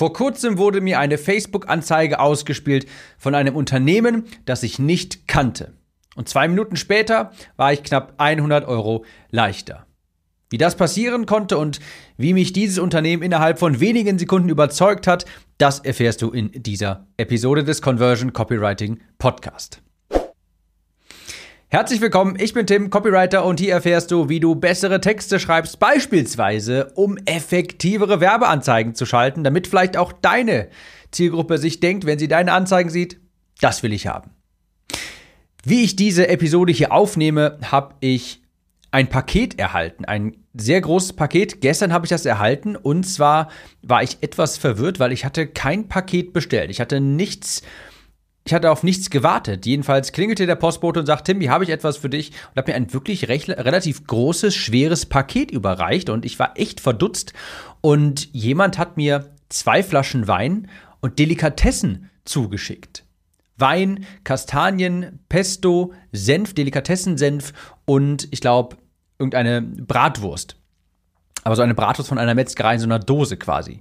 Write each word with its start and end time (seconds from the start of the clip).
Vor 0.00 0.14
kurzem 0.14 0.56
wurde 0.56 0.80
mir 0.80 0.98
eine 0.98 1.18
Facebook-Anzeige 1.18 2.20
ausgespielt 2.20 2.86
von 3.18 3.34
einem 3.34 3.54
Unternehmen, 3.54 4.24
das 4.46 4.62
ich 4.62 4.78
nicht 4.78 5.28
kannte. 5.28 5.74
Und 6.16 6.26
zwei 6.26 6.48
Minuten 6.48 6.76
später 6.76 7.32
war 7.58 7.74
ich 7.74 7.82
knapp 7.82 8.14
100 8.16 8.66
Euro 8.66 9.04
leichter. 9.30 9.84
Wie 10.48 10.56
das 10.56 10.74
passieren 10.74 11.26
konnte 11.26 11.58
und 11.58 11.80
wie 12.16 12.32
mich 12.32 12.54
dieses 12.54 12.78
Unternehmen 12.78 13.22
innerhalb 13.22 13.58
von 13.58 13.78
wenigen 13.78 14.18
Sekunden 14.18 14.48
überzeugt 14.48 15.06
hat, 15.06 15.26
das 15.58 15.80
erfährst 15.80 16.22
du 16.22 16.30
in 16.30 16.50
dieser 16.50 17.06
Episode 17.18 17.62
des 17.62 17.82
Conversion 17.82 18.32
Copywriting 18.32 19.00
Podcast. 19.18 19.82
Herzlich 21.72 22.00
willkommen, 22.00 22.34
ich 22.36 22.52
bin 22.52 22.66
Tim, 22.66 22.90
Copywriter 22.90 23.44
und 23.44 23.60
hier 23.60 23.74
erfährst 23.74 24.10
du, 24.10 24.28
wie 24.28 24.40
du 24.40 24.56
bessere 24.56 25.00
Texte 25.00 25.38
schreibst, 25.38 25.78
beispielsweise 25.78 26.90
um 26.96 27.16
effektivere 27.26 28.20
Werbeanzeigen 28.20 28.96
zu 28.96 29.06
schalten, 29.06 29.44
damit 29.44 29.68
vielleicht 29.68 29.96
auch 29.96 30.12
deine 30.12 30.66
Zielgruppe 31.12 31.58
sich 31.58 31.78
denkt, 31.78 32.06
wenn 32.06 32.18
sie 32.18 32.26
deine 32.26 32.54
Anzeigen 32.54 32.90
sieht, 32.90 33.20
das 33.60 33.84
will 33.84 33.92
ich 33.92 34.08
haben. 34.08 34.32
Wie 35.62 35.84
ich 35.84 35.94
diese 35.94 36.26
Episode 36.26 36.72
hier 36.72 36.90
aufnehme, 36.90 37.58
habe 37.62 37.94
ich 38.00 38.42
ein 38.90 39.06
Paket 39.06 39.56
erhalten, 39.60 40.04
ein 40.04 40.38
sehr 40.54 40.80
großes 40.80 41.12
Paket. 41.12 41.60
Gestern 41.60 41.92
habe 41.92 42.04
ich 42.04 42.10
das 42.10 42.26
erhalten 42.26 42.74
und 42.74 43.04
zwar 43.04 43.48
war 43.82 44.02
ich 44.02 44.18
etwas 44.22 44.58
verwirrt, 44.58 44.98
weil 44.98 45.12
ich 45.12 45.24
hatte 45.24 45.46
kein 45.46 45.86
Paket 45.86 46.32
bestellt. 46.32 46.68
Ich 46.72 46.80
hatte 46.80 47.00
nichts 47.00 47.62
ich 48.50 48.54
hatte 48.54 48.72
auf 48.72 48.82
nichts 48.82 49.10
gewartet. 49.10 49.64
Jedenfalls 49.64 50.10
klingelte 50.10 50.44
der 50.44 50.56
Postbote 50.56 50.98
und 50.98 51.06
sagt, 51.06 51.26
Tim, 51.26 51.40
hier 51.40 51.52
habe 51.52 51.62
ich 51.62 51.70
etwas 51.70 51.98
für 51.98 52.08
dich 52.08 52.32
und 52.50 52.56
hat 52.56 52.66
mir 52.66 52.74
ein 52.74 52.92
wirklich 52.92 53.28
recht, 53.28 53.48
relativ 53.48 54.04
großes, 54.08 54.56
schweres 54.56 55.06
Paket 55.06 55.52
überreicht 55.52 56.10
und 56.10 56.24
ich 56.24 56.36
war 56.40 56.58
echt 56.58 56.80
verdutzt 56.80 57.32
und 57.80 58.28
jemand 58.34 58.76
hat 58.76 58.96
mir 58.96 59.30
zwei 59.50 59.84
Flaschen 59.84 60.26
Wein 60.26 60.68
und 61.00 61.20
Delikatessen 61.20 62.10
zugeschickt. 62.24 63.04
Wein, 63.56 64.04
Kastanien, 64.24 65.20
Pesto, 65.28 65.92
Senf, 66.10 66.52
Delikatessensenf 66.52 67.52
und 67.84 68.26
ich 68.32 68.40
glaube 68.40 68.78
irgendeine 69.20 69.62
Bratwurst. 69.62 70.56
Aber 71.44 71.54
so 71.54 71.62
eine 71.62 71.74
Bratwurst 71.74 72.08
von 72.08 72.18
einer 72.18 72.34
Metzgerei 72.34 72.74
in 72.74 72.80
so 72.80 72.86
einer 72.86 72.98
Dose 72.98 73.36
quasi. 73.36 73.80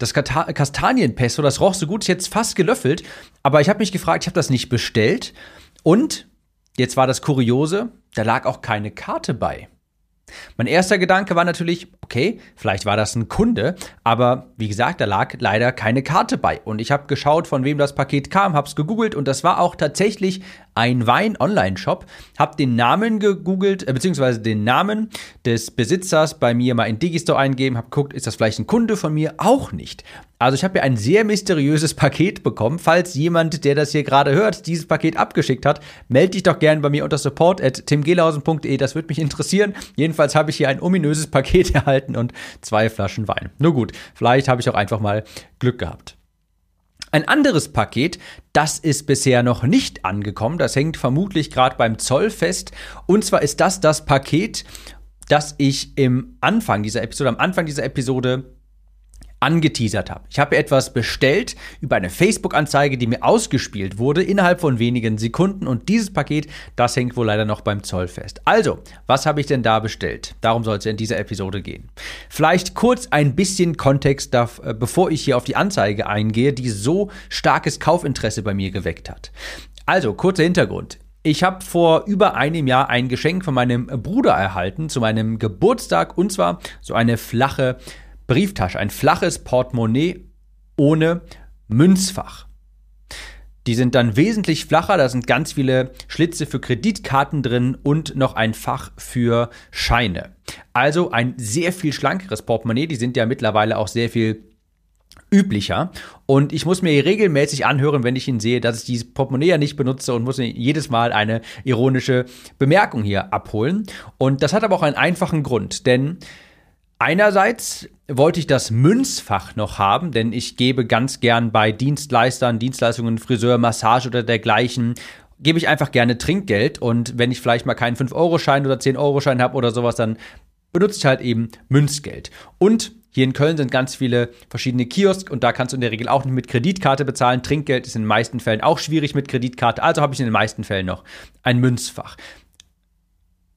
Das 0.00 0.14
Kastanienpesto, 0.14 1.42
das 1.42 1.60
roch 1.60 1.74
so 1.74 1.86
gut, 1.86 2.02
ist 2.02 2.08
jetzt 2.08 2.32
fast 2.32 2.56
gelöffelt. 2.56 3.02
Aber 3.42 3.60
ich 3.60 3.68
habe 3.68 3.80
mich 3.80 3.92
gefragt, 3.92 4.24
ich 4.24 4.28
habe 4.28 4.34
das 4.34 4.48
nicht 4.50 4.70
bestellt. 4.70 5.34
Und 5.82 6.26
jetzt 6.78 6.96
war 6.96 7.06
das 7.06 7.20
Kuriose, 7.22 7.90
da 8.14 8.22
lag 8.22 8.46
auch 8.46 8.62
keine 8.62 8.90
Karte 8.90 9.34
bei. 9.34 9.68
Mein 10.56 10.66
erster 10.66 10.96
Gedanke 10.96 11.34
war 11.34 11.44
natürlich, 11.44 11.88
okay, 12.02 12.40
vielleicht 12.56 12.86
war 12.86 12.96
das 12.96 13.14
ein 13.14 13.28
Kunde, 13.28 13.74
aber 14.04 14.52
wie 14.56 14.68
gesagt, 14.68 15.00
da 15.00 15.04
lag 15.04 15.34
leider 15.38 15.72
keine 15.72 16.02
Karte 16.02 16.38
bei. 16.38 16.60
Und 16.60 16.80
ich 16.80 16.90
habe 16.90 17.06
geschaut, 17.06 17.46
von 17.46 17.64
wem 17.64 17.76
das 17.76 17.94
Paket 17.94 18.30
kam, 18.30 18.54
habe 18.54 18.68
es 18.68 18.76
gegoogelt 18.76 19.14
und 19.14 19.26
das 19.26 19.44
war 19.44 19.60
auch 19.60 19.74
tatsächlich 19.74 20.42
ein 20.74 21.06
Wein-Online-Shop. 21.06 22.06
Habe 22.38 22.56
den 22.56 22.76
Namen 22.76 23.18
gegoogelt, 23.18 23.86
äh, 23.86 23.92
beziehungsweise 23.92 24.40
den 24.40 24.64
Namen 24.64 25.10
des 25.44 25.70
Besitzers 25.70 26.38
bei 26.38 26.54
mir 26.54 26.74
mal 26.74 26.84
in 26.84 26.98
Digistore 26.98 27.38
eingegeben, 27.38 27.76
habe 27.76 27.88
geguckt, 27.90 28.12
ist 28.12 28.26
das 28.26 28.36
vielleicht 28.36 28.58
ein 28.58 28.66
Kunde 28.66 28.96
von 28.96 29.12
mir? 29.12 29.34
Auch 29.38 29.72
nicht. 29.72 30.04
Also 30.38 30.54
ich 30.54 30.64
habe 30.64 30.74
hier 30.74 30.82
ein 30.82 30.96
sehr 30.96 31.24
mysteriöses 31.24 31.94
Paket 32.00 32.42
bekommen. 32.42 32.78
Falls 32.78 33.14
jemand, 33.14 33.64
der 33.64 33.74
das 33.74 33.92
hier 33.92 34.04
gerade 34.04 34.32
hört, 34.32 34.66
dieses 34.66 34.86
Paket 34.86 35.16
abgeschickt 35.16 35.66
hat, 35.66 35.80
melde 36.08 36.30
dich 36.30 36.42
doch 36.42 36.58
gerne 36.58 36.80
bei 36.80 36.88
mir 36.88 37.04
unter 37.04 37.18
support 37.18 37.62
at 37.62 37.86
timgelhausen.de. 37.86 38.76
Das 38.76 38.94
würde 38.94 39.08
mich 39.08 39.18
interessieren. 39.18 39.74
Jedenfalls 39.96 40.34
habe 40.34 40.50
ich 40.50 40.56
hier 40.56 40.68
ein 40.68 40.80
ominöses 40.80 41.26
Paket 41.30 41.74
erhalten 41.74 42.16
und 42.16 42.32
zwei 42.60 42.88
Flaschen 42.88 43.28
Wein. 43.28 43.50
Nur 43.58 43.74
gut, 43.74 43.92
vielleicht 44.14 44.48
habe 44.48 44.60
ich 44.60 44.68
auch 44.68 44.74
einfach 44.74 45.00
mal 45.00 45.24
Glück 45.58 45.78
gehabt. 45.78 46.16
Ein 47.12 47.26
anderes 47.26 47.72
Paket, 47.72 48.18
das 48.52 48.78
ist 48.78 49.06
bisher 49.06 49.42
noch 49.42 49.64
nicht 49.64 50.04
angekommen, 50.04 50.58
das 50.58 50.76
hängt 50.76 50.96
vermutlich 50.96 51.50
gerade 51.50 51.76
beim 51.76 51.98
Zoll 51.98 52.30
fest. 52.30 52.72
Und 53.06 53.24
zwar 53.24 53.42
ist 53.42 53.60
das 53.60 53.80
das 53.80 54.04
Paket, 54.04 54.64
das 55.28 55.54
ich 55.58 55.96
im 55.96 56.36
Anfang 56.40 56.82
dieser 56.82 57.02
Episode, 57.02 57.30
am 57.30 57.38
Anfang 57.38 57.66
dieser 57.66 57.84
Episode 57.84 58.56
angeteasert 59.40 60.10
habe. 60.10 60.24
Ich 60.30 60.38
habe 60.38 60.56
etwas 60.56 60.92
bestellt 60.92 61.56
über 61.80 61.96
eine 61.96 62.10
Facebook-Anzeige, 62.10 62.98
die 62.98 63.06
mir 63.06 63.22
ausgespielt 63.22 63.98
wurde 63.98 64.22
innerhalb 64.22 64.60
von 64.60 64.78
wenigen 64.78 65.16
Sekunden 65.18 65.66
und 65.66 65.88
dieses 65.88 66.12
Paket, 66.12 66.46
das 66.76 66.94
hängt 66.94 67.16
wohl 67.16 67.26
leider 67.26 67.46
noch 67.46 67.62
beim 67.62 67.82
Zoll 67.82 68.06
fest. 68.06 68.42
Also, 68.44 68.78
was 69.06 69.24
habe 69.24 69.40
ich 69.40 69.46
denn 69.46 69.62
da 69.62 69.80
bestellt? 69.80 70.34
Darum 70.42 70.62
soll 70.62 70.76
es 70.76 70.86
in 70.86 70.98
dieser 70.98 71.18
Episode 71.18 71.62
gehen. 71.62 71.88
Vielleicht 72.28 72.74
kurz 72.74 73.08
ein 73.10 73.34
bisschen 73.34 73.78
Kontext, 73.78 74.34
äh, 74.34 74.46
bevor 74.78 75.10
ich 75.10 75.24
hier 75.24 75.38
auf 75.38 75.44
die 75.44 75.56
Anzeige 75.56 76.06
eingehe, 76.06 76.52
die 76.52 76.68
so 76.68 77.10
starkes 77.30 77.80
Kaufinteresse 77.80 78.42
bei 78.42 78.52
mir 78.52 78.70
geweckt 78.70 79.08
hat. 79.08 79.32
Also, 79.86 80.12
kurzer 80.12 80.42
Hintergrund. 80.42 80.98
Ich 81.22 81.42
habe 81.42 81.62
vor 81.62 82.04
über 82.06 82.34
einem 82.34 82.66
Jahr 82.66 82.88
ein 82.88 83.08
Geschenk 83.08 83.44
von 83.44 83.52
meinem 83.52 83.86
Bruder 83.86 84.32
erhalten 84.32 84.88
zu 84.88 85.00
meinem 85.00 85.38
Geburtstag 85.38 86.16
und 86.16 86.32
zwar 86.32 86.60
so 86.80 86.94
eine 86.94 87.18
flache 87.18 87.76
Brieftasche, 88.30 88.78
ein 88.78 88.90
flaches 88.90 89.40
Portemonnaie 89.40 90.24
ohne 90.76 91.22
Münzfach. 91.66 92.46
Die 93.66 93.74
sind 93.74 93.96
dann 93.96 94.16
wesentlich 94.16 94.66
flacher, 94.66 94.96
da 94.96 95.08
sind 95.08 95.26
ganz 95.26 95.54
viele 95.54 95.90
Schlitze 96.06 96.46
für 96.46 96.60
Kreditkarten 96.60 97.42
drin 97.42 97.76
und 97.82 98.14
noch 98.14 98.36
ein 98.36 98.54
Fach 98.54 98.92
für 98.96 99.50
Scheine. 99.72 100.36
Also 100.72 101.10
ein 101.10 101.34
sehr 101.38 101.72
viel 101.72 101.92
schlankeres 101.92 102.42
Portemonnaie, 102.42 102.86
die 102.86 102.94
sind 102.94 103.16
ja 103.16 103.26
mittlerweile 103.26 103.76
auch 103.76 103.88
sehr 103.88 104.08
viel 104.08 104.44
üblicher. 105.32 105.90
Und 106.26 106.52
ich 106.52 106.64
muss 106.64 106.82
mir 106.82 107.04
regelmäßig 107.04 107.66
anhören, 107.66 108.04
wenn 108.04 108.14
ich 108.14 108.28
ihn 108.28 108.38
sehe, 108.38 108.60
dass 108.60 108.78
ich 108.78 108.84
dieses 108.84 109.12
Portemonnaie 109.12 109.48
ja 109.48 109.58
nicht 109.58 109.74
benutze 109.74 110.14
und 110.14 110.22
muss 110.22 110.38
mir 110.38 110.46
jedes 110.46 110.88
Mal 110.88 111.12
eine 111.12 111.40
ironische 111.64 112.26
Bemerkung 112.60 113.02
hier 113.02 113.34
abholen. 113.34 113.86
Und 114.18 114.44
das 114.44 114.52
hat 114.52 114.62
aber 114.62 114.76
auch 114.76 114.82
einen 114.82 114.94
einfachen 114.94 115.42
Grund, 115.42 115.84
denn 115.86 116.18
Einerseits 117.02 117.88
wollte 118.16 118.40
ich 118.40 118.46
das 118.46 118.70
Münzfach 118.70 119.56
noch 119.56 119.78
haben, 119.78 120.10
denn 120.12 120.32
ich 120.32 120.56
gebe 120.56 120.86
ganz 120.86 121.20
gern 121.20 121.52
bei 121.52 121.72
Dienstleistern, 121.72 122.58
Dienstleistungen, 122.58 123.18
Friseur, 123.18 123.58
Massage 123.58 124.08
oder 124.08 124.22
dergleichen, 124.22 124.94
gebe 125.38 125.58
ich 125.58 125.68
einfach 125.68 125.90
gerne 125.90 126.18
Trinkgeld 126.18 126.80
und 126.80 127.18
wenn 127.18 127.30
ich 127.30 127.40
vielleicht 127.40 127.66
mal 127.66 127.74
keinen 127.74 127.96
5-Euro-Schein 127.96 128.66
oder 128.66 128.76
10-Euro-Schein 128.76 129.40
habe 129.40 129.56
oder 129.56 129.70
sowas, 129.70 129.96
dann 129.96 130.18
benutze 130.72 130.98
ich 130.98 131.06
halt 131.06 131.20
eben 131.20 131.48
Münzgeld. 131.68 132.30
Und 132.58 132.92
hier 133.12 133.24
in 133.24 133.32
Köln 133.32 133.56
sind 133.56 133.72
ganz 133.72 133.94
viele 133.96 134.30
verschiedene 134.48 134.86
Kiosk 134.86 135.30
und 135.30 135.42
da 135.42 135.52
kannst 135.52 135.72
du 135.72 135.76
in 135.76 135.80
der 135.80 135.90
Regel 135.90 136.08
auch 136.08 136.24
nicht 136.24 136.34
mit 136.34 136.48
Kreditkarte 136.48 137.04
bezahlen. 137.04 137.42
Trinkgeld 137.42 137.86
ist 137.86 137.96
in 137.96 138.02
den 138.02 138.08
meisten 138.08 138.38
Fällen 138.38 138.60
auch 138.60 138.78
schwierig 138.78 139.14
mit 139.14 139.28
Kreditkarte, 139.28 139.82
also 139.82 140.00
habe 140.00 140.14
ich 140.14 140.20
in 140.20 140.26
den 140.26 140.32
meisten 140.32 140.62
Fällen 140.62 140.86
noch 140.86 141.04
ein 141.42 141.58
Münzfach. 141.58 142.16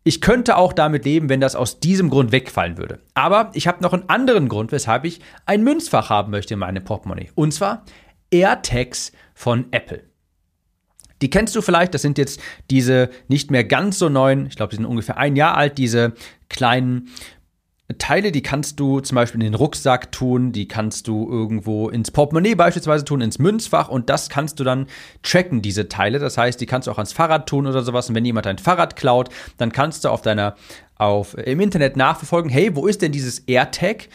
Ich 0.03 0.19
könnte 0.19 0.57
auch 0.57 0.73
damit 0.73 1.05
leben, 1.05 1.29
wenn 1.29 1.39
das 1.39 1.55
aus 1.55 1.79
diesem 1.79 2.09
Grund 2.09 2.31
wegfallen 2.31 2.77
würde. 2.77 2.99
Aber 3.13 3.51
ich 3.53 3.67
habe 3.67 3.81
noch 3.81 3.93
einen 3.93 4.09
anderen 4.09 4.49
Grund, 4.49 4.71
weshalb 4.71 5.05
ich 5.05 5.21
ein 5.45 5.63
Münzfach 5.63 6.09
haben 6.09 6.31
möchte 6.31 6.55
in 6.55 6.59
meinem 6.59 6.83
Portemonnaie. 6.83 7.31
Und 7.35 7.53
zwar 7.53 7.85
AirTags 8.29 9.13
von 9.33 9.67
Apple. 9.71 10.03
Die 11.21 11.29
kennst 11.29 11.55
du 11.55 11.61
vielleicht, 11.61 11.93
das 11.93 12.01
sind 12.01 12.17
jetzt 12.17 12.41
diese 12.69 13.09
nicht 13.29 13.49
mehr 13.49 13.63
ganz 13.63 13.97
so 13.97 14.09
neuen, 14.09 14.47
ich 14.47 14.57
glaube, 14.57 14.71
die 14.71 14.75
sind 14.75 14.85
ungefähr 14.85 15.17
ein 15.17 15.37
Jahr 15.37 15.55
alt, 15.55 15.77
diese 15.77 16.13
kleinen 16.49 17.07
Teile, 17.97 18.31
die 18.31 18.41
kannst 18.41 18.79
du 18.79 19.01
zum 19.01 19.15
Beispiel 19.15 19.41
in 19.41 19.51
den 19.51 19.55
Rucksack 19.55 20.11
tun, 20.13 20.53
die 20.53 20.69
kannst 20.69 21.07
du 21.09 21.29
irgendwo 21.29 21.89
ins 21.89 22.11
Portemonnaie 22.11 22.55
beispielsweise 22.55 23.03
tun, 23.03 23.19
ins 23.19 23.39
Münzfach 23.39 23.89
und 23.89 24.09
das 24.09 24.29
kannst 24.29 24.59
du 24.59 24.63
dann 24.63 24.87
tracken, 25.21 25.61
diese 25.61 25.89
Teile. 25.89 26.19
Das 26.19 26.37
heißt, 26.37 26.61
die 26.61 26.65
kannst 26.65 26.87
du 26.87 26.91
auch 26.91 26.97
ans 26.97 27.11
Fahrrad 27.11 27.47
tun 27.47 27.67
oder 27.67 27.83
sowas. 27.83 28.07
Und 28.07 28.15
wenn 28.15 28.23
jemand 28.23 28.45
dein 28.45 28.57
Fahrrad 28.57 28.95
klaut, 28.95 29.29
dann 29.57 29.73
kannst 29.73 30.05
du 30.05 30.09
auf 30.09 30.21
deiner, 30.21 30.55
auf, 30.95 31.37
im 31.37 31.59
Internet 31.59 31.97
nachverfolgen, 31.97 32.49
hey, 32.49 32.73
wo 32.73 32.87
ist 32.87 33.01
denn 33.01 33.11
dieses 33.11 33.39
AirTag? 33.39 34.07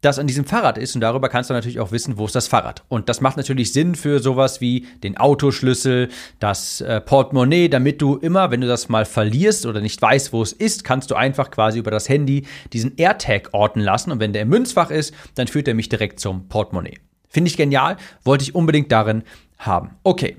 Das 0.00 0.18
an 0.18 0.26
diesem 0.26 0.44
Fahrrad 0.44 0.78
ist 0.78 0.94
und 0.94 1.00
darüber 1.00 1.28
kannst 1.28 1.50
du 1.50 1.54
natürlich 1.54 1.80
auch 1.80 1.90
wissen, 1.90 2.18
wo 2.18 2.26
ist 2.26 2.34
das 2.34 2.46
Fahrrad. 2.46 2.84
Und 2.88 3.08
das 3.08 3.20
macht 3.20 3.36
natürlich 3.36 3.72
Sinn 3.72 3.94
für 3.94 4.20
sowas 4.20 4.60
wie 4.60 4.86
den 5.02 5.16
Autoschlüssel, 5.16 6.08
das 6.38 6.80
äh, 6.80 7.00
Portemonnaie, 7.00 7.68
damit 7.68 8.00
du 8.00 8.16
immer, 8.16 8.50
wenn 8.50 8.60
du 8.60 8.68
das 8.68 8.88
mal 8.88 9.04
verlierst 9.04 9.66
oder 9.66 9.80
nicht 9.80 10.00
weißt, 10.00 10.32
wo 10.32 10.42
es 10.42 10.52
ist, 10.52 10.84
kannst 10.84 11.10
du 11.10 11.14
einfach 11.14 11.50
quasi 11.50 11.78
über 11.78 11.90
das 11.90 12.08
Handy 12.08 12.46
diesen 12.72 12.96
AirTag 12.96 13.50
orten 13.52 13.80
lassen 13.80 14.12
und 14.12 14.20
wenn 14.20 14.32
der 14.32 14.42
im 14.42 14.48
Münzfach 14.48 14.90
ist, 14.90 15.12
dann 15.34 15.48
führt 15.48 15.68
er 15.68 15.74
mich 15.74 15.88
direkt 15.88 16.20
zum 16.20 16.48
Portemonnaie. 16.48 16.98
Finde 17.28 17.48
ich 17.50 17.56
genial, 17.56 17.96
wollte 18.24 18.44
ich 18.44 18.54
unbedingt 18.54 18.90
darin 18.90 19.22
haben. 19.58 19.90
Okay, 20.02 20.36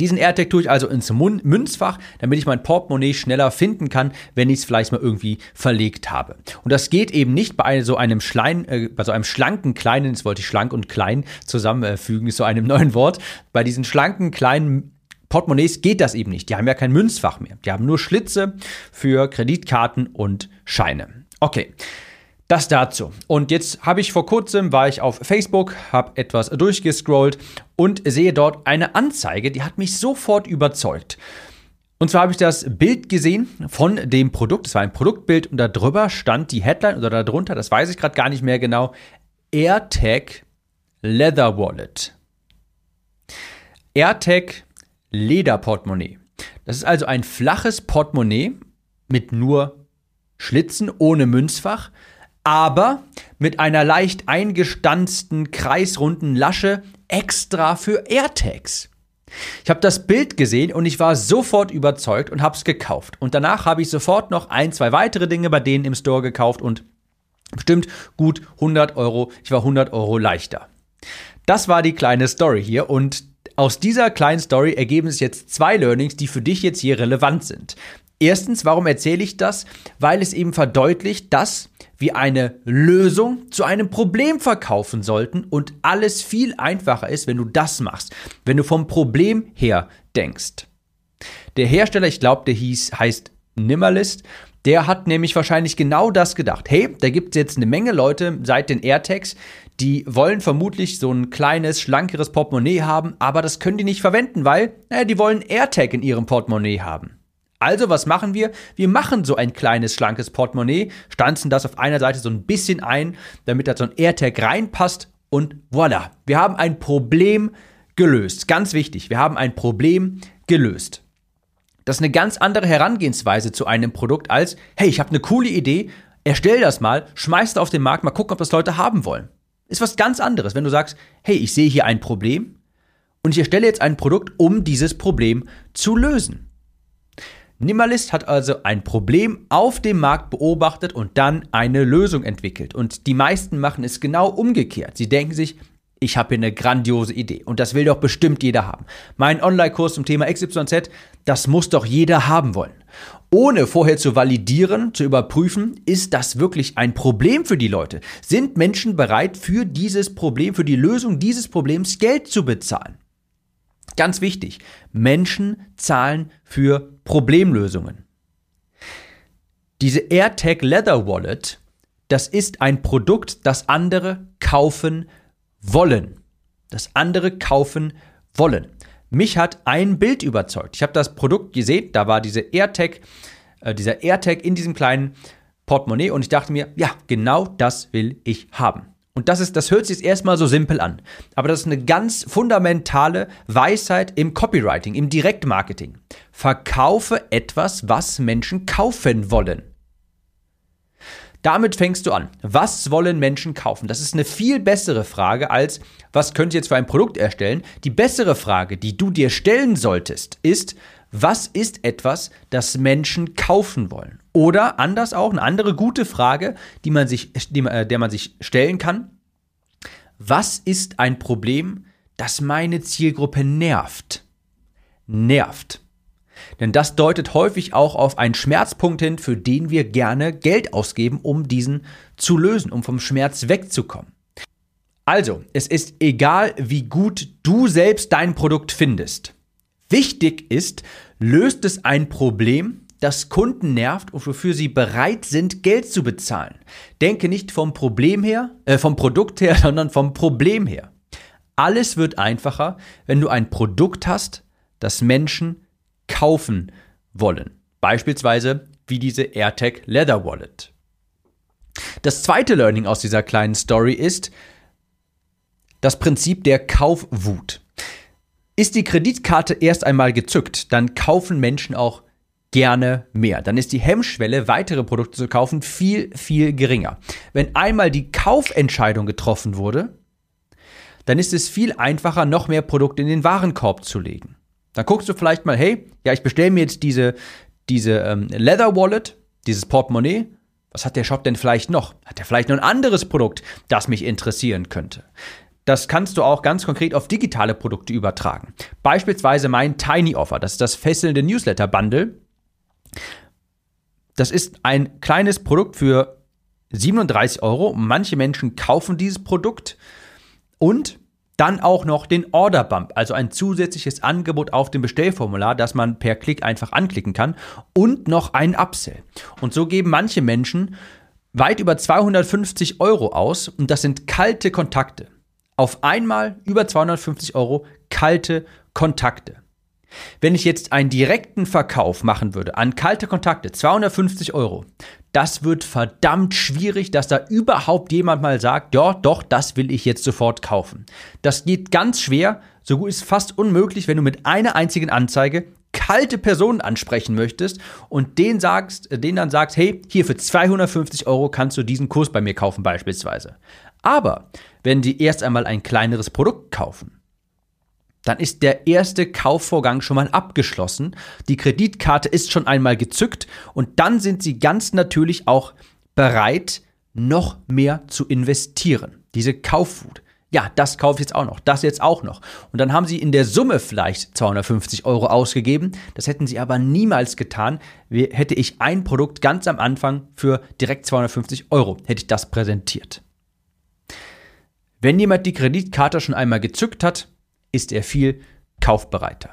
diesen 0.00 0.18
AirTag 0.18 0.50
tue 0.50 0.62
ich 0.62 0.70
also 0.70 0.88
ins 0.88 1.12
Münzfach, 1.12 1.98
damit 2.18 2.38
ich 2.38 2.46
mein 2.46 2.62
Portemonnaie 2.62 3.14
schneller 3.14 3.50
finden 3.50 3.88
kann, 3.88 4.12
wenn 4.34 4.50
ich 4.50 4.60
es 4.60 4.64
vielleicht 4.64 4.92
mal 4.92 5.00
irgendwie 5.00 5.38
verlegt 5.54 6.10
habe. 6.10 6.36
Und 6.62 6.72
das 6.72 6.90
geht 6.90 7.10
eben 7.10 7.34
nicht 7.34 7.56
bei 7.56 7.82
so 7.82 7.96
einem, 7.96 8.20
Schlein, 8.20 8.66
äh, 8.66 8.88
bei 8.88 9.04
so 9.04 9.12
einem 9.12 9.24
schlanken 9.24 9.74
kleinen, 9.74 10.06
jetzt 10.06 10.24
wollte 10.24 10.40
ich 10.40 10.46
schlank 10.46 10.72
und 10.72 10.88
klein 10.88 11.24
zusammenfügen, 11.46 12.28
ist 12.28 12.36
so 12.36 12.44
einem 12.44 12.64
neuen 12.66 12.94
Wort. 12.94 13.18
Bei 13.52 13.64
diesen 13.64 13.84
schlanken 13.84 14.30
kleinen 14.30 14.94
Portemonnaies 15.28 15.80
geht 15.80 16.00
das 16.00 16.14
eben 16.14 16.30
nicht. 16.30 16.48
Die 16.48 16.56
haben 16.56 16.66
ja 16.66 16.74
kein 16.74 16.92
Münzfach 16.92 17.40
mehr. 17.40 17.56
Die 17.64 17.72
haben 17.72 17.86
nur 17.86 17.98
Schlitze 17.98 18.54
für 18.92 19.28
Kreditkarten 19.28 20.06
und 20.08 20.48
Scheine. 20.64 21.08
Okay. 21.40 21.74
Das 22.48 22.68
dazu. 22.68 23.12
Und 23.26 23.50
jetzt 23.50 23.82
habe 23.82 24.00
ich 24.00 24.12
vor 24.12 24.26
kurzem, 24.26 24.70
war 24.70 24.86
ich 24.86 25.00
auf 25.00 25.18
Facebook, 25.22 25.74
habe 25.92 26.12
etwas 26.16 26.50
durchgescrollt 26.50 27.38
und 27.76 28.02
sehe 28.04 28.34
dort 28.34 28.66
eine 28.66 28.94
Anzeige, 28.94 29.50
die 29.50 29.62
hat 29.62 29.78
mich 29.78 29.98
sofort 29.98 30.46
überzeugt. 30.46 31.16
Und 31.98 32.10
zwar 32.10 32.22
habe 32.22 32.32
ich 32.32 32.38
das 32.38 32.66
Bild 32.68 33.08
gesehen 33.08 33.48
von 33.68 33.98
dem 34.10 34.30
Produkt. 34.30 34.66
Es 34.66 34.74
war 34.74 34.82
ein 34.82 34.92
Produktbild 34.92 35.46
und 35.46 35.56
darüber 35.56 36.10
stand 36.10 36.52
die 36.52 36.62
Headline 36.62 36.98
oder 36.98 37.24
darunter, 37.24 37.54
das 37.54 37.70
weiß 37.70 37.88
ich 37.88 37.96
gerade 37.96 38.14
gar 38.14 38.28
nicht 38.28 38.42
mehr 38.42 38.58
genau, 38.58 38.92
AirTag 39.50 40.44
Leather 41.00 41.56
Wallet. 41.56 42.14
AirTag 43.94 44.64
Lederportemonnaie. 45.10 46.18
Das 46.64 46.76
ist 46.76 46.84
also 46.84 47.06
ein 47.06 47.22
flaches 47.22 47.80
Portemonnaie 47.80 48.52
mit 49.08 49.32
nur 49.32 49.86
Schlitzen 50.36 50.90
ohne 50.98 51.26
Münzfach, 51.26 51.90
aber 52.44 53.02
mit 53.38 53.58
einer 53.58 53.84
leicht 53.84 54.28
eingestanzten 54.28 55.50
kreisrunden 55.50 56.36
Lasche 56.36 56.82
extra 57.08 57.76
für 57.76 58.04
AirTags. 58.08 58.90
Ich 59.64 59.70
habe 59.70 59.80
das 59.80 60.06
Bild 60.06 60.36
gesehen 60.36 60.72
und 60.72 60.86
ich 60.86 61.00
war 61.00 61.16
sofort 61.16 61.70
überzeugt 61.70 62.30
und 62.30 62.40
habe 62.40 62.56
es 62.56 62.64
gekauft. 62.64 63.16
Und 63.18 63.34
danach 63.34 63.66
habe 63.66 63.82
ich 63.82 63.90
sofort 63.90 64.30
noch 64.30 64.50
ein, 64.50 64.72
zwei 64.72 64.92
weitere 64.92 65.26
Dinge 65.26 65.50
bei 65.50 65.60
denen 65.60 65.86
im 65.86 65.94
Store 65.94 66.22
gekauft 66.22 66.62
und 66.62 66.84
bestimmt 67.50 67.88
gut 68.16 68.42
100 68.56 68.96
Euro. 68.96 69.32
Ich 69.42 69.50
war 69.50 69.60
100 69.60 69.92
Euro 69.92 70.18
leichter. 70.18 70.68
Das 71.46 71.68
war 71.68 71.82
die 71.82 71.94
kleine 71.94 72.28
Story 72.28 72.62
hier 72.62 72.88
und 72.88 73.24
aus 73.56 73.78
dieser 73.78 74.10
kleinen 74.10 74.40
Story 74.40 74.74
ergeben 74.74 75.10
sich 75.10 75.20
jetzt 75.20 75.52
zwei 75.52 75.76
Learnings, 75.76 76.16
die 76.16 76.26
für 76.26 76.42
dich 76.42 76.62
jetzt 76.62 76.80
hier 76.80 76.98
relevant 76.98 77.44
sind. 77.44 77.76
Erstens, 78.18 78.64
warum 78.64 78.86
erzähle 78.86 79.22
ich 79.22 79.36
das? 79.36 79.66
Weil 79.98 80.22
es 80.22 80.32
eben 80.32 80.52
verdeutlicht, 80.52 81.32
dass 81.32 81.68
wir 81.98 82.16
eine 82.16 82.56
Lösung 82.64 83.50
zu 83.50 83.64
einem 83.64 83.90
Problem 83.90 84.40
verkaufen 84.40 85.02
sollten 85.02 85.44
und 85.44 85.74
alles 85.82 86.22
viel 86.22 86.54
einfacher 86.58 87.08
ist, 87.08 87.26
wenn 87.26 87.36
du 87.36 87.44
das 87.44 87.80
machst, 87.80 88.14
wenn 88.44 88.56
du 88.56 88.64
vom 88.64 88.86
Problem 88.86 89.52
her 89.54 89.88
denkst. 90.16 90.66
Der 91.56 91.66
Hersteller, 91.66 92.08
ich 92.08 92.20
glaube, 92.20 92.42
der 92.46 92.54
hieß, 92.54 92.92
heißt 92.98 93.30
Nimmerlist, 93.56 94.24
der 94.64 94.86
hat 94.86 95.06
nämlich 95.06 95.36
wahrscheinlich 95.36 95.76
genau 95.76 96.10
das 96.10 96.34
gedacht. 96.34 96.70
Hey, 96.70 96.96
da 96.98 97.10
gibt 97.10 97.34
es 97.34 97.38
jetzt 97.38 97.56
eine 97.56 97.66
Menge 97.66 97.92
Leute 97.92 98.38
seit 98.42 98.70
den 98.70 98.82
AirTags, 98.82 99.36
die 99.80 100.04
wollen 100.06 100.40
vermutlich 100.40 100.98
so 100.98 101.12
ein 101.12 101.30
kleines, 101.30 101.80
schlankeres 101.80 102.32
Portemonnaie 102.32 102.82
haben, 102.82 103.14
aber 103.18 103.42
das 103.42 103.58
können 103.58 103.78
die 103.78 103.84
nicht 103.84 104.00
verwenden, 104.00 104.44
weil 104.44 104.72
naja, 104.88 105.04
die 105.04 105.18
wollen 105.18 105.42
AirTag 105.42 105.92
in 105.92 106.02
ihrem 106.02 106.26
Portemonnaie 106.26 106.80
haben. 106.80 107.18
Also, 107.64 107.88
was 107.88 108.04
machen 108.04 108.34
wir? 108.34 108.50
Wir 108.76 108.88
machen 108.88 109.24
so 109.24 109.36
ein 109.36 109.54
kleines, 109.54 109.94
schlankes 109.94 110.28
Portemonnaie, 110.28 110.90
stanzen 111.08 111.48
das 111.48 111.64
auf 111.64 111.78
einer 111.78 111.98
Seite 111.98 112.18
so 112.18 112.28
ein 112.28 112.42
bisschen 112.42 112.82
ein, 112.82 113.16
damit 113.46 113.68
da 113.68 113.74
so 113.74 113.84
ein 113.84 113.92
AirTag 113.96 114.40
reinpasst 114.42 115.10
und 115.30 115.56
voilà, 115.72 116.10
wir 116.26 116.38
haben 116.38 116.56
ein 116.56 116.78
Problem 116.78 117.52
gelöst. 117.96 118.48
Ganz 118.48 118.74
wichtig, 118.74 119.08
wir 119.08 119.16
haben 119.16 119.38
ein 119.38 119.54
Problem 119.54 120.20
gelöst. 120.46 121.02
Das 121.86 121.96
ist 121.96 122.02
eine 122.02 122.10
ganz 122.10 122.36
andere 122.36 122.66
Herangehensweise 122.66 123.50
zu 123.50 123.66
einem 123.66 123.94
Produkt 123.94 124.30
als, 124.30 124.56
hey, 124.76 124.88
ich 124.88 125.00
habe 125.00 125.08
eine 125.08 125.20
coole 125.20 125.48
Idee, 125.48 125.88
erstell 126.22 126.60
das 126.60 126.82
mal, 126.82 127.06
schmeiß 127.14 127.52
es 127.52 127.56
auf 127.56 127.70
den 127.70 127.80
Markt, 127.80 128.04
mal 128.04 128.10
gucken, 128.10 128.32
ob 128.32 128.38
das 128.38 128.52
Leute 128.52 128.76
haben 128.76 129.06
wollen. 129.06 129.30
Ist 129.68 129.80
was 129.80 129.96
ganz 129.96 130.20
anderes, 130.20 130.54
wenn 130.54 130.64
du 130.64 130.70
sagst, 130.70 130.98
hey, 131.22 131.36
ich 131.36 131.54
sehe 131.54 131.70
hier 131.70 131.86
ein 131.86 132.00
Problem 132.00 132.56
und 133.22 133.32
ich 133.32 133.38
erstelle 133.38 133.66
jetzt 133.66 133.80
ein 133.80 133.96
Produkt, 133.96 134.34
um 134.36 134.64
dieses 134.64 134.98
Problem 134.98 135.48
zu 135.72 135.96
lösen. 135.96 136.50
Nimmerlist 137.58 138.12
hat 138.12 138.28
also 138.28 138.62
ein 138.64 138.82
Problem 138.82 139.46
auf 139.48 139.80
dem 139.80 140.00
Markt 140.00 140.30
beobachtet 140.30 140.92
und 140.92 141.16
dann 141.16 141.46
eine 141.52 141.84
Lösung 141.84 142.24
entwickelt. 142.24 142.74
Und 142.74 143.06
die 143.06 143.14
meisten 143.14 143.58
machen 143.58 143.84
es 143.84 144.00
genau 144.00 144.28
umgekehrt. 144.28 144.96
Sie 144.96 145.08
denken 145.08 145.34
sich, 145.34 145.56
ich 146.00 146.16
habe 146.16 146.30
hier 146.30 146.38
eine 146.38 146.52
grandiose 146.52 147.12
Idee 147.12 147.42
und 147.44 147.60
das 147.60 147.74
will 147.74 147.84
doch 147.84 147.96
bestimmt 147.96 148.42
jeder 148.42 148.66
haben. 148.66 148.84
Mein 149.16 149.42
Online-Kurs 149.42 149.94
zum 149.94 150.04
Thema 150.04 150.26
XYZ, 150.26 150.90
das 151.24 151.46
muss 151.46 151.70
doch 151.70 151.86
jeder 151.86 152.28
haben 152.28 152.54
wollen. 152.54 152.84
Ohne 153.30 153.66
vorher 153.66 153.96
zu 153.96 154.14
validieren, 154.14 154.92
zu 154.92 155.02
überprüfen, 155.04 155.80
ist 155.86 156.12
das 156.12 156.38
wirklich 156.38 156.76
ein 156.76 156.94
Problem 156.94 157.44
für 157.44 157.56
die 157.56 157.68
Leute? 157.68 158.00
Sind 158.20 158.56
Menschen 158.56 158.96
bereit, 158.96 159.36
für 159.36 159.64
dieses 159.64 160.14
Problem, 160.14 160.54
für 160.54 160.64
die 160.64 160.76
Lösung 160.76 161.18
dieses 161.18 161.48
Problems 161.48 161.98
Geld 161.98 162.28
zu 162.28 162.44
bezahlen? 162.44 162.96
Ganz 163.96 164.20
wichtig, 164.20 164.58
Menschen 164.92 165.66
zahlen 165.76 166.30
für 166.42 166.98
Problemlösungen. 167.04 168.04
Diese 169.80 170.00
AirTag 170.00 170.62
Leather 170.62 171.06
Wallet, 171.06 171.60
das 172.08 172.28
ist 172.28 172.60
ein 172.60 172.82
Produkt, 172.82 173.46
das 173.46 173.68
andere 173.68 174.26
kaufen 174.40 175.08
wollen. 175.60 176.20
Das 176.70 176.90
andere 176.94 177.38
kaufen 177.38 177.92
wollen. 178.34 178.68
Mich 179.10 179.38
hat 179.38 179.60
ein 179.64 179.98
Bild 179.98 180.22
überzeugt. 180.22 180.76
Ich 180.76 180.82
habe 180.82 180.92
das 180.92 181.14
Produkt 181.14 181.52
gesehen, 181.52 181.92
da 181.92 182.06
war 182.06 182.20
diese 182.20 182.40
AirTag, 182.40 183.00
äh, 183.60 183.74
dieser 183.74 184.02
AirTag 184.02 184.44
in 184.44 184.54
diesem 184.54 184.74
kleinen 184.74 185.14
Portemonnaie 185.66 186.10
und 186.10 186.22
ich 186.22 186.28
dachte 186.28 186.52
mir, 186.52 186.72
ja, 186.76 186.90
genau 187.06 187.46
das 187.46 187.92
will 187.92 188.20
ich 188.24 188.48
haben. 188.52 188.93
Und 189.16 189.28
das 189.28 189.38
ist, 189.38 189.54
das 189.54 189.70
hört 189.70 189.86
sich 189.86 190.02
erstmal 190.02 190.36
so 190.36 190.48
simpel 190.48 190.80
an. 190.80 191.00
Aber 191.36 191.46
das 191.46 191.60
ist 191.60 191.66
eine 191.66 191.78
ganz 191.78 192.24
fundamentale 192.28 193.28
Weisheit 193.46 194.12
im 194.18 194.34
Copywriting, 194.34 194.96
im 194.96 195.08
Direktmarketing. 195.08 195.94
Verkaufe 196.32 197.30
etwas, 197.30 197.88
was 197.88 198.18
Menschen 198.18 198.66
kaufen 198.66 199.30
wollen. 199.30 199.62
Damit 201.44 201.76
fängst 201.76 202.06
du 202.06 202.12
an. 202.12 202.30
Was 202.40 202.90
wollen 202.90 203.18
Menschen 203.18 203.52
kaufen? 203.52 203.86
Das 203.86 204.00
ist 204.00 204.14
eine 204.14 204.24
viel 204.24 204.60
bessere 204.60 205.04
Frage 205.04 205.50
als, 205.50 205.78
was 206.10 206.32
könnt 206.32 206.54
ihr 206.54 206.58
jetzt 206.58 206.68
für 206.68 206.76
ein 206.76 206.86
Produkt 206.86 207.18
erstellen? 207.18 207.62
Die 207.84 207.90
bessere 207.90 208.34
Frage, 208.34 208.78
die 208.78 208.96
du 208.96 209.10
dir 209.10 209.28
stellen 209.28 209.76
solltest, 209.76 210.38
ist, 210.42 210.74
was 211.12 211.46
ist 211.46 211.84
etwas, 211.84 212.30
das 212.48 212.78
Menschen 212.78 213.34
kaufen 213.34 213.90
wollen? 213.90 214.22
Oder 214.32 214.80
anders 214.80 215.12
auch, 215.12 215.32
eine 215.32 215.42
andere 215.42 215.76
gute 215.76 216.06
Frage, 216.06 216.54
die 216.86 216.90
man 216.90 217.08
sich, 217.08 217.34
die, 217.50 217.60
äh, 217.60 217.86
der 217.86 217.98
man 217.98 218.08
sich 218.08 218.36
stellen 218.40 218.78
kann. 218.78 219.10
Was 220.18 220.58
ist 220.58 220.98
ein 220.98 221.18
Problem, 221.18 221.84
das 222.16 222.40
meine 222.40 222.80
Zielgruppe 222.80 223.44
nervt? 223.44 224.24
Nervt. 225.06 225.83
Denn 226.60 226.72
das 226.72 226.96
deutet 226.96 227.34
häufig 227.34 227.74
auch 227.74 227.94
auf 227.94 228.18
einen 228.18 228.34
Schmerzpunkt 228.34 229.00
hin, 229.00 229.18
für 229.18 229.36
den 229.36 229.70
wir 229.70 229.84
gerne 229.84 230.32
Geld 230.32 230.72
ausgeben, 230.72 231.20
um 231.22 231.48
diesen 231.48 231.84
zu 232.16 232.38
lösen, 232.38 232.72
um 232.72 232.82
vom 232.82 233.00
Schmerz 233.00 233.48
wegzukommen. 233.48 234.12
Also, 235.04 235.44
es 235.52 235.66
ist 235.66 235.94
egal, 236.00 236.54
wie 236.56 236.84
gut 236.84 237.28
du 237.42 237.68
selbst 237.68 238.12
dein 238.12 238.34
Produkt 238.34 238.72
findest. 238.72 239.34
Wichtig 239.90 240.50
ist, 240.50 240.82
löst 241.18 241.64
es 241.64 241.84
ein 241.84 242.08
Problem, 242.08 242.84
das 243.00 243.28
Kunden 243.28 243.74
nervt 243.74 244.14
und 244.14 244.26
wofür 244.26 244.54
sie 244.54 244.68
bereit 244.68 245.26
sind, 245.26 245.62
Geld 245.62 245.92
zu 245.92 246.02
bezahlen. 246.02 246.54
Denke 247.02 247.28
nicht 247.28 247.52
vom 247.52 247.74
Problem 247.74 248.22
her, 248.22 248.52
äh, 248.64 248.78
vom 248.78 248.96
Produkt 248.96 249.42
her, 249.42 249.56
sondern 249.62 249.90
vom 249.90 250.14
Problem 250.14 250.66
her. 250.66 250.90
Alles 251.54 251.98
wird 251.98 252.18
einfacher, 252.18 252.78
wenn 253.04 253.20
du 253.20 253.28
ein 253.28 253.50
Produkt 253.50 254.06
hast, 254.06 254.42
das 254.80 255.02
Menschen 255.02 255.63
kaufen 256.08 256.72
wollen. 257.12 257.60
Beispielsweise 257.80 258.68
wie 258.86 258.98
diese 258.98 259.22
AirTag 259.22 259.82
Leather 259.86 260.24
Wallet. 260.24 260.72
Das 262.02 262.22
zweite 262.22 262.54
Learning 262.54 262.86
aus 262.86 263.00
dieser 263.00 263.22
kleinen 263.22 263.54
Story 263.54 263.92
ist 263.92 264.30
das 265.80 265.98
Prinzip 265.98 266.44
der 266.44 266.66
Kaufwut. 266.66 267.60
Ist 268.56 268.74
die 268.74 268.84
Kreditkarte 268.84 269.54
erst 269.54 269.84
einmal 269.84 270.12
gezückt, 270.12 270.72
dann 270.72 270.94
kaufen 270.94 271.40
Menschen 271.40 271.74
auch 271.74 272.02
gerne 272.52 273.06
mehr. 273.12 273.42
Dann 273.42 273.56
ist 273.56 273.72
die 273.72 273.80
Hemmschwelle, 273.80 274.46
weitere 274.46 274.84
Produkte 274.84 275.18
zu 275.18 275.28
kaufen, 275.28 275.60
viel, 275.60 276.16
viel 276.16 276.52
geringer. 276.52 276.98
Wenn 277.32 277.56
einmal 277.56 277.90
die 277.90 278.12
Kaufentscheidung 278.12 279.06
getroffen 279.06 279.56
wurde, 279.56 279.98
dann 281.04 281.18
ist 281.18 281.32
es 281.32 281.48
viel 281.48 281.72
einfacher, 281.72 282.24
noch 282.24 282.46
mehr 282.46 282.62
Produkte 282.62 283.02
in 283.02 283.08
den 283.08 283.24
Warenkorb 283.24 283.84
zu 283.84 283.98
legen. 283.98 284.36
Dann 284.74 284.84
guckst 284.84 285.08
du 285.08 285.14
vielleicht 285.14 285.46
mal, 285.46 285.56
hey, 285.56 285.90
ja, 286.04 286.12
ich 286.12 286.22
bestelle 286.22 286.50
mir 286.50 286.60
jetzt 286.60 286.82
diese, 286.82 287.14
diese 287.68 287.98
ähm, 288.00 288.28
Leather 288.28 288.76
Wallet, 288.76 289.16
dieses 289.46 289.66
Portemonnaie. 289.66 290.26
Was 290.70 290.84
hat 290.84 290.96
der 290.96 291.04
Shop 291.04 291.24
denn 291.24 291.36
vielleicht 291.36 291.70
noch? 291.70 291.94
Hat 292.04 292.18
er 292.18 292.24
vielleicht 292.24 292.48
noch 292.48 292.56
ein 292.56 292.62
anderes 292.62 293.04
Produkt, 293.04 293.42
das 293.68 293.88
mich 293.88 294.04
interessieren 294.04 294.68
könnte? 294.68 295.04
Das 295.64 295.88
kannst 295.88 296.18
du 296.18 296.22
auch 296.22 296.42
ganz 296.42 296.66
konkret 296.66 296.94
auf 296.94 297.08
digitale 297.08 297.54
Produkte 297.54 297.92
übertragen. 297.92 298.52
Beispielsweise 298.82 299.48
mein 299.48 299.78
Tiny 299.78 300.14
Offer, 300.14 300.38
das 300.38 300.52
ist 300.52 300.60
das 300.60 300.74
fesselnde 300.74 301.22
Newsletter 301.22 301.66
Bundle. 301.68 302.18
Das 304.16 304.30
ist 304.30 304.60
ein 304.62 305.00
kleines 305.00 305.42
Produkt 305.42 305.76
für 305.76 306.18
37 306.72 307.42
Euro. 307.42 307.72
Manche 307.72 308.16
Menschen 308.16 308.56
kaufen 308.56 308.96
dieses 308.98 309.22
Produkt 309.22 309.78
und 310.58 310.98
dann 311.36 311.60
auch 311.60 311.84
noch 311.84 312.06
den 312.06 312.26
Order 312.32 312.64
Bump, 312.64 312.92
also 312.94 313.14
ein 313.14 313.30
zusätzliches 313.30 314.02
Angebot 314.02 314.52
auf 314.52 314.70
dem 314.70 314.82
Bestellformular, 314.82 315.54
das 315.54 315.74
man 315.74 315.98
per 315.98 316.14
Klick 316.14 316.44
einfach 316.44 316.72
anklicken 316.72 317.12
kann 317.12 317.34
und 317.76 318.08
noch 318.08 318.34
einen 318.34 318.54
Upsell. 318.54 319.02
Und 319.40 319.52
so 319.52 319.66
geben 319.66 319.90
manche 319.90 320.22
Menschen 320.22 320.76
weit 321.32 321.60
über 321.60 321.76
250 321.76 322.80
Euro 322.80 323.08
aus 323.08 323.48
und 323.48 323.70
das 323.70 323.82
sind 323.82 324.06
kalte 324.06 324.50
Kontakte. 324.50 325.08
Auf 325.56 325.82
einmal 325.82 326.40
über 326.44 326.66
250 326.66 327.34
Euro 327.34 327.66
kalte 327.90 328.44
Kontakte. 328.72 329.43
Wenn 330.20 330.34
ich 330.34 330.44
jetzt 330.44 330.72
einen 330.72 330.90
direkten 330.90 331.46
Verkauf 331.46 332.04
machen 332.04 332.34
würde 332.34 332.56
an 332.56 332.74
kalte 332.74 333.06
Kontakte, 333.06 333.52
250 333.52 334.34
Euro, 334.34 334.64
das 335.12 335.44
wird 335.44 335.64
verdammt 335.64 336.34
schwierig, 336.34 336.90
dass 336.90 337.06
da 337.06 337.24
überhaupt 337.28 337.92
jemand 337.92 338.22
mal 338.22 338.40
sagt, 338.40 338.74
ja, 338.74 338.94
doch, 338.94 339.22
das 339.22 339.56
will 339.56 339.70
ich 339.70 339.84
jetzt 339.84 340.04
sofort 340.04 340.42
kaufen. 340.42 340.86
Das 341.22 341.44
geht 341.44 341.70
ganz 341.70 342.00
schwer, 342.00 342.40
so 342.62 342.78
gut 342.78 342.88
ist 342.88 343.04
fast 343.04 343.38
unmöglich, 343.38 343.88
wenn 343.88 343.96
du 343.96 344.02
mit 344.02 344.26
einer 344.26 344.56
einzigen 344.56 344.90
Anzeige 344.90 345.46
kalte 345.72 346.18
Personen 346.18 346.60
ansprechen 346.60 347.14
möchtest 347.14 347.58
und 347.88 348.18
denen 348.18 348.40
sagst, 348.40 348.88
denen 348.90 349.16
dann 349.16 349.30
sagst, 349.30 349.56
hey, 349.56 349.82
hier 349.88 350.04
für 350.04 350.16
250 350.16 351.06
Euro 351.06 351.28
kannst 351.28 351.58
du 351.58 351.62
diesen 351.62 351.88
Kurs 351.88 352.10
bei 352.10 352.20
mir 352.20 352.34
kaufen 352.34 352.62
beispielsweise. 352.62 353.36
Aber 353.82 354.30
wenn 354.62 354.80
die 354.80 355.02
erst 355.02 355.22
einmal 355.22 355.46
ein 355.46 355.62
kleineres 355.62 356.08
Produkt 356.08 356.52
kaufen, 356.52 356.93
dann 358.04 358.18
ist 358.18 358.42
der 358.42 358.66
erste 358.66 359.10
Kaufvorgang 359.10 359.80
schon 359.80 359.96
mal 359.96 360.08
abgeschlossen. 360.08 360.94
Die 361.28 361.36
Kreditkarte 361.36 362.08
ist 362.08 362.30
schon 362.30 362.46
einmal 362.46 362.76
gezückt 362.76 363.26
und 363.54 363.80
dann 363.80 363.98
sind 364.00 364.22
sie 364.22 364.38
ganz 364.38 364.72
natürlich 364.72 365.26
auch 365.26 365.54
bereit, 365.94 366.62
noch 366.92 367.38
mehr 367.48 367.82
zu 367.88 368.06
investieren. 368.06 369.02
Diese 369.14 369.34
Kaufwut. 369.34 370.02
Ja, 370.30 370.50
das 370.56 370.78
kaufe 370.78 370.96
ich 370.96 371.06
jetzt 371.06 371.14
auch 371.14 371.26
noch, 371.26 371.38
das 371.38 371.62
jetzt 371.62 371.80
auch 371.80 372.02
noch. 372.02 372.20
Und 372.50 372.60
dann 372.60 372.72
haben 372.72 372.86
sie 372.86 372.98
in 372.98 373.12
der 373.12 373.24
Summe 373.24 373.60
vielleicht 373.60 374.18
250 374.18 374.84
Euro 374.84 375.06
ausgegeben. 375.06 375.72
Das 375.94 376.08
hätten 376.08 376.26
sie 376.26 376.40
aber 376.40 376.58
niemals 376.58 377.16
getan, 377.16 377.60
hätte 377.88 378.34
ich 378.34 378.60
ein 378.60 378.82
Produkt 378.82 379.20
ganz 379.20 379.46
am 379.46 379.60
Anfang 379.60 380.08
für 380.16 380.42
direkt 380.60 380.86
250 380.86 381.52
Euro, 381.52 381.76
hätte 381.86 382.00
ich 382.00 382.06
das 382.08 382.32
präsentiert. 382.32 383.02
Wenn 384.80 384.98
jemand 384.98 385.24
die 385.24 385.32
Kreditkarte 385.32 386.00
schon 386.00 386.16
einmal 386.16 386.40
gezückt 386.40 386.82
hat, 386.82 387.06
ist 387.54 387.72
er 387.72 387.82
viel 387.82 388.20
kaufbereiter. 388.60 389.30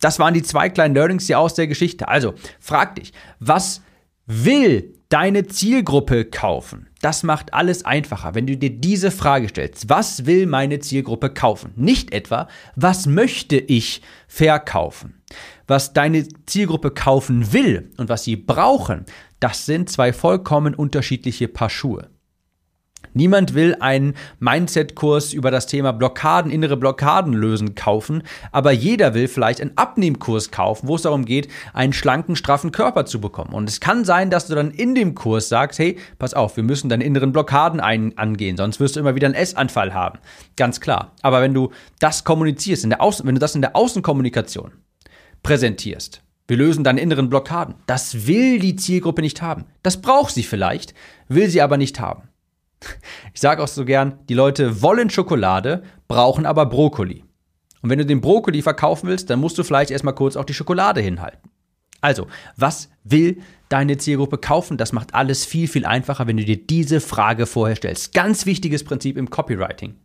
Das 0.00 0.18
waren 0.18 0.34
die 0.34 0.42
zwei 0.42 0.68
kleinen 0.68 0.94
Learnings 0.94 1.26
hier 1.26 1.38
aus 1.38 1.54
der 1.54 1.66
Geschichte. 1.66 2.08
Also, 2.08 2.34
frag 2.60 2.96
dich, 2.96 3.12
was 3.40 3.82
will 4.26 4.94
deine 5.08 5.46
Zielgruppe 5.46 6.24
kaufen? 6.24 6.88
Das 7.00 7.22
macht 7.22 7.54
alles 7.54 7.84
einfacher, 7.84 8.34
wenn 8.34 8.46
du 8.46 8.56
dir 8.56 8.70
diese 8.70 9.10
Frage 9.10 9.48
stellst. 9.48 9.88
Was 9.88 10.26
will 10.26 10.46
meine 10.46 10.80
Zielgruppe 10.80 11.30
kaufen? 11.30 11.72
Nicht 11.76 12.12
etwa, 12.12 12.48
was 12.74 13.06
möchte 13.06 13.56
ich 13.56 14.02
verkaufen? 14.26 15.22
Was 15.66 15.92
deine 15.92 16.26
Zielgruppe 16.46 16.90
kaufen 16.90 17.52
will 17.52 17.92
und 17.96 18.08
was 18.08 18.24
sie 18.24 18.36
brauchen, 18.36 19.06
das 19.40 19.66
sind 19.66 19.90
zwei 19.90 20.12
vollkommen 20.12 20.74
unterschiedliche 20.74 21.48
Paar 21.48 21.70
Schuhe. 21.70 22.10
Niemand 23.16 23.54
will 23.54 23.76
einen 23.80 24.14
Mindset-Kurs 24.40 25.32
über 25.32 25.50
das 25.50 25.66
Thema 25.66 25.92
Blockaden, 25.92 26.50
innere 26.50 26.76
Blockaden 26.76 27.32
lösen 27.32 27.74
kaufen, 27.74 28.22
aber 28.52 28.72
jeder 28.72 29.14
will 29.14 29.26
vielleicht 29.26 29.62
einen 29.62 29.72
Abnehmkurs 29.74 30.50
kaufen, 30.50 30.86
wo 30.86 30.96
es 30.96 31.02
darum 31.02 31.24
geht, 31.24 31.48
einen 31.72 31.94
schlanken, 31.94 32.36
straffen 32.36 32.72
Körper 32.72 33.06
zu 33.06 33.18
bekommen. 33.18 33.54
Und 33.54 33.70
es 33.70 33.80
kann 33.80 34.04
sein, 34.04 34.28
dass 34.28 34.48
du 34.48 34.54
dann 34.54 34.70
in 34.70 34.94
dem 34.94 35.14
Kurs 35.14 35.48
sagst, 35.48 35.78
hey, 35.78 35.96
pass 36.18 36.34
auf, 36.34 36.58
wir 36.58 36.62
müssen 36.62 36.90
deine 36.90 37.04
inneren 37.04 37.32
Blockaden 37.32 37.80
ein 37.80 38.18
angehen, 38.18 38.58
sonst 38.58 38.80
wirst 38.80 38.96
du 38.96 39.00
immer 39.00 39.14
wieder 39.14 39.28
einen 39.28 39.34
Essanfall 39.34 39.94
haben. 39.94 40.18
Ganz 40.56 40.82
klar. 40.82 41.12
Aber 41.22 41.40
wenn 41.40 41.54
du 41.54 41.70
das 41.98 42.22
kommunizierst, 42.24 42.84
in 42.84 42.90
der 42.90 43.00
Außen, 43.00 43.26
wenn 43.26 43.36
du 43.36 43.40
das 43.40 43.54
in 43.54 43.62
der 43.62 43.76
Außenkommunikation 43.76 44.72
präsentierst, 45.42 46.20
wir 46.48 46.58
lösen 46.58 46.84
deine 46.84 47.00
inneren 47.00 47.30
Blockaden. 47.30 47.76
Das 47.86 48.26
will 48.26 48.58
die 48.58 48.76
Zielgruppe 48.76 49.22
nicht 49.22 49.40
haben. 49.40 49.64
Das 49.82 50.02
braucht 50.02 50.34
sie 50.34 50.42
vielleicht, 50.42 50.92
will 51.28 51.48
sie 51.48 51.62
aber 51.62 51.78
nicht 51.78 51.98
haben. 51.98 52.28
Ich 53.34 53.40
sage 53.40 53.62
auch 53.62 53.68
so 53.68 53.84
gern, 53.84 54.18
die 54.28 54.34
Leute 54.34 54.82
wollen 54.82 55.10
Schokolade, 55.10 55.82
brauchen 56.08 56.46
aber 56.46 56.66
Brokkoli. 56.66 57.24
Und 57.82 57.90
wenn 57.90 57.98
du 57.98 58.06
den 58.06 58.20
Brokkoli 58.20 58.62
verkaufen 58.62 59.08
willst, 59.08 59.30
dann 59.30 59.40
musst 59.40 59.58
du 59.58 59.64
vielleicht 59.64 59.90
erstmal 59.90 60.14
kurz 60.14 60.36
auch 60.36 60.44
die 60.44 60.54
Schokolade 60.54 61.00
hinhalten. 61.00 61.50
Also, 62.00 62.26
was 62.56 62.88
will 63.04 63.38
deine 63.68 63.96
Zielgruppe 63.96 64.38
kaufen? 64.38 64.76
Das 64.76 64.92
macht 64.92 65.14
alles 65.14 65.44
viel, 65.44 65.68
viel 65.68 65.86
einfacher, 65.86 66.26
wenn 66.26 66.36
du 66.36 66.44
dir 66.44 66.56
diese 66.56 67.00
Frage 67.00 67.46
vorher 67.46 67.76
stellst. 67.76 68.12
Ganz 68.12 68.46
wichtiges 68.46 68.84
Prinzip 68.84 69.16
im 69.16 69.30
Copywriting. 69.30 69.96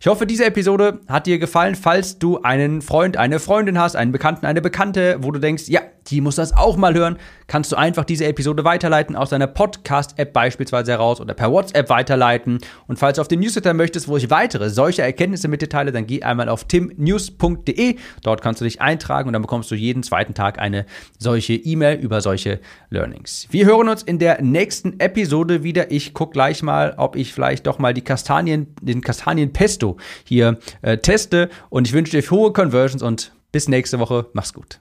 Ich 0.00 0.06
hoffe, 0.06 0.26
diese 0.26 0.44
Episode 0.44 1.00
hat 1.08 1.26
dir 1.26 1.38
gefallen. 1.38 1.74
Falls 1.74 2.18
du 2.18 2.40
einen 2.42 2.82
Freund, 2.82 3.16
eine 3.16 3.40
Freundin 3.40 3.78
hast, 3.78 3.96
einen 3.96 4.12
Bekannten, 4.12 4.46
eine 4.46 4.62
Bekannte, 4.62 5.18
wo 5.20 5.32
du 5.32 5.40
denkst, 5.40 5.64
ja, 5.68 5.80
die 6.10 6.20
muss 6.20 6.36
das 6.36 6.56
auch 6.56 6.76
mal 6.76 6.94
hören, 6.94 7.18
kannst 7.46 7.72
du 7.72 7.76
einfach 7.76 8.04
diese 8.04 8.26
Episode 8.26 8.64
weiterleiten 8.64 9.16
aus 9.16 9.30
deiner 9.30 9.46
Podcast-App 9.46 10.32
beispielsweise 10.32 10.92
heraus 10.92 11.20
oder 11.20 11.34
per 11.34 11.50
WhatsApp 11.50 11.88
weiterleiten. 11.88 12.58
Und 12.86 12.98
falls 12.98 13.16
du 13.16 13.22
auf 13.22 13.28
den 13.28 13.40
Newsletter 13.40 13.74
möchtest, 13.74 14.08
wo 14.08 14.16
ich 14.16 14.30
weitere 14.30 14.70
solche 14.70 15.02
Erkenntnisse 15.02 15.48
mit 15.48 15.62
dir 15.62 15.68
teile, 15.68 15.92
dann 15.92 16.06
geh 16.06 16.22
einmal 16.22 16.48
auf 16.48 16.64
timnews.de. 16.64 17.96
Dort 18.22 18.42
kannst 18.42 18.60
du 18.60 18.64
dich 18.64 18.80
eintragen 18.80 19.28
und 19.28 19.32
dann 19.32 19.42
bekommst 19.42 19.70
du 19.70 19.74
jeden 19.74 20.02
zweiten 20.02 20.34
Tag 20.34 20.58
eine 20.58 20.86
solche 21.18 21.54
E-Mail 21.54 21.98
über 21.98 22.20
solche 22.20 22.60
Learnings. 22.90 23.46
Wir 23.50 23.66
hören 23.66 23.88
uns 23.88 24.02
in 24.02 24.18
der 24.18 24.42
nächsten 24.42 25.00
Episode 25.00 25.62
wieder. 25.62 25.90
Ich 25.90 26.14
gucke 26.14 26.32
gleich 26.32 26.62
mal, 26.62 26.94
ob 26.96 27.16
ich 27.16 27.32
vielleicht 27.32 27.66
doch 27.66 27.78
mal 27.78 27.94
die 27.94 28.02
Kastanien, 28.02 28.74
den 28.80 29.00
Kastanienpesto 29.00 29.96
hier 30.24 30.58
äh, 30.82 30.98
teste. 30.98 31.48
Und 31.70 31.86
ich 31.86 31.92
wünsche 31.92 32.20
dir 32.20 32.30
hohe 32.30 32.52
Conversions 32.52 33.02
und 33.02 33.32
bis 33.52 33.68
nächste 33.68 33.98
Woche. 33.98 34.26
Mach's 34.32 34.52
gut. 34.52 34.80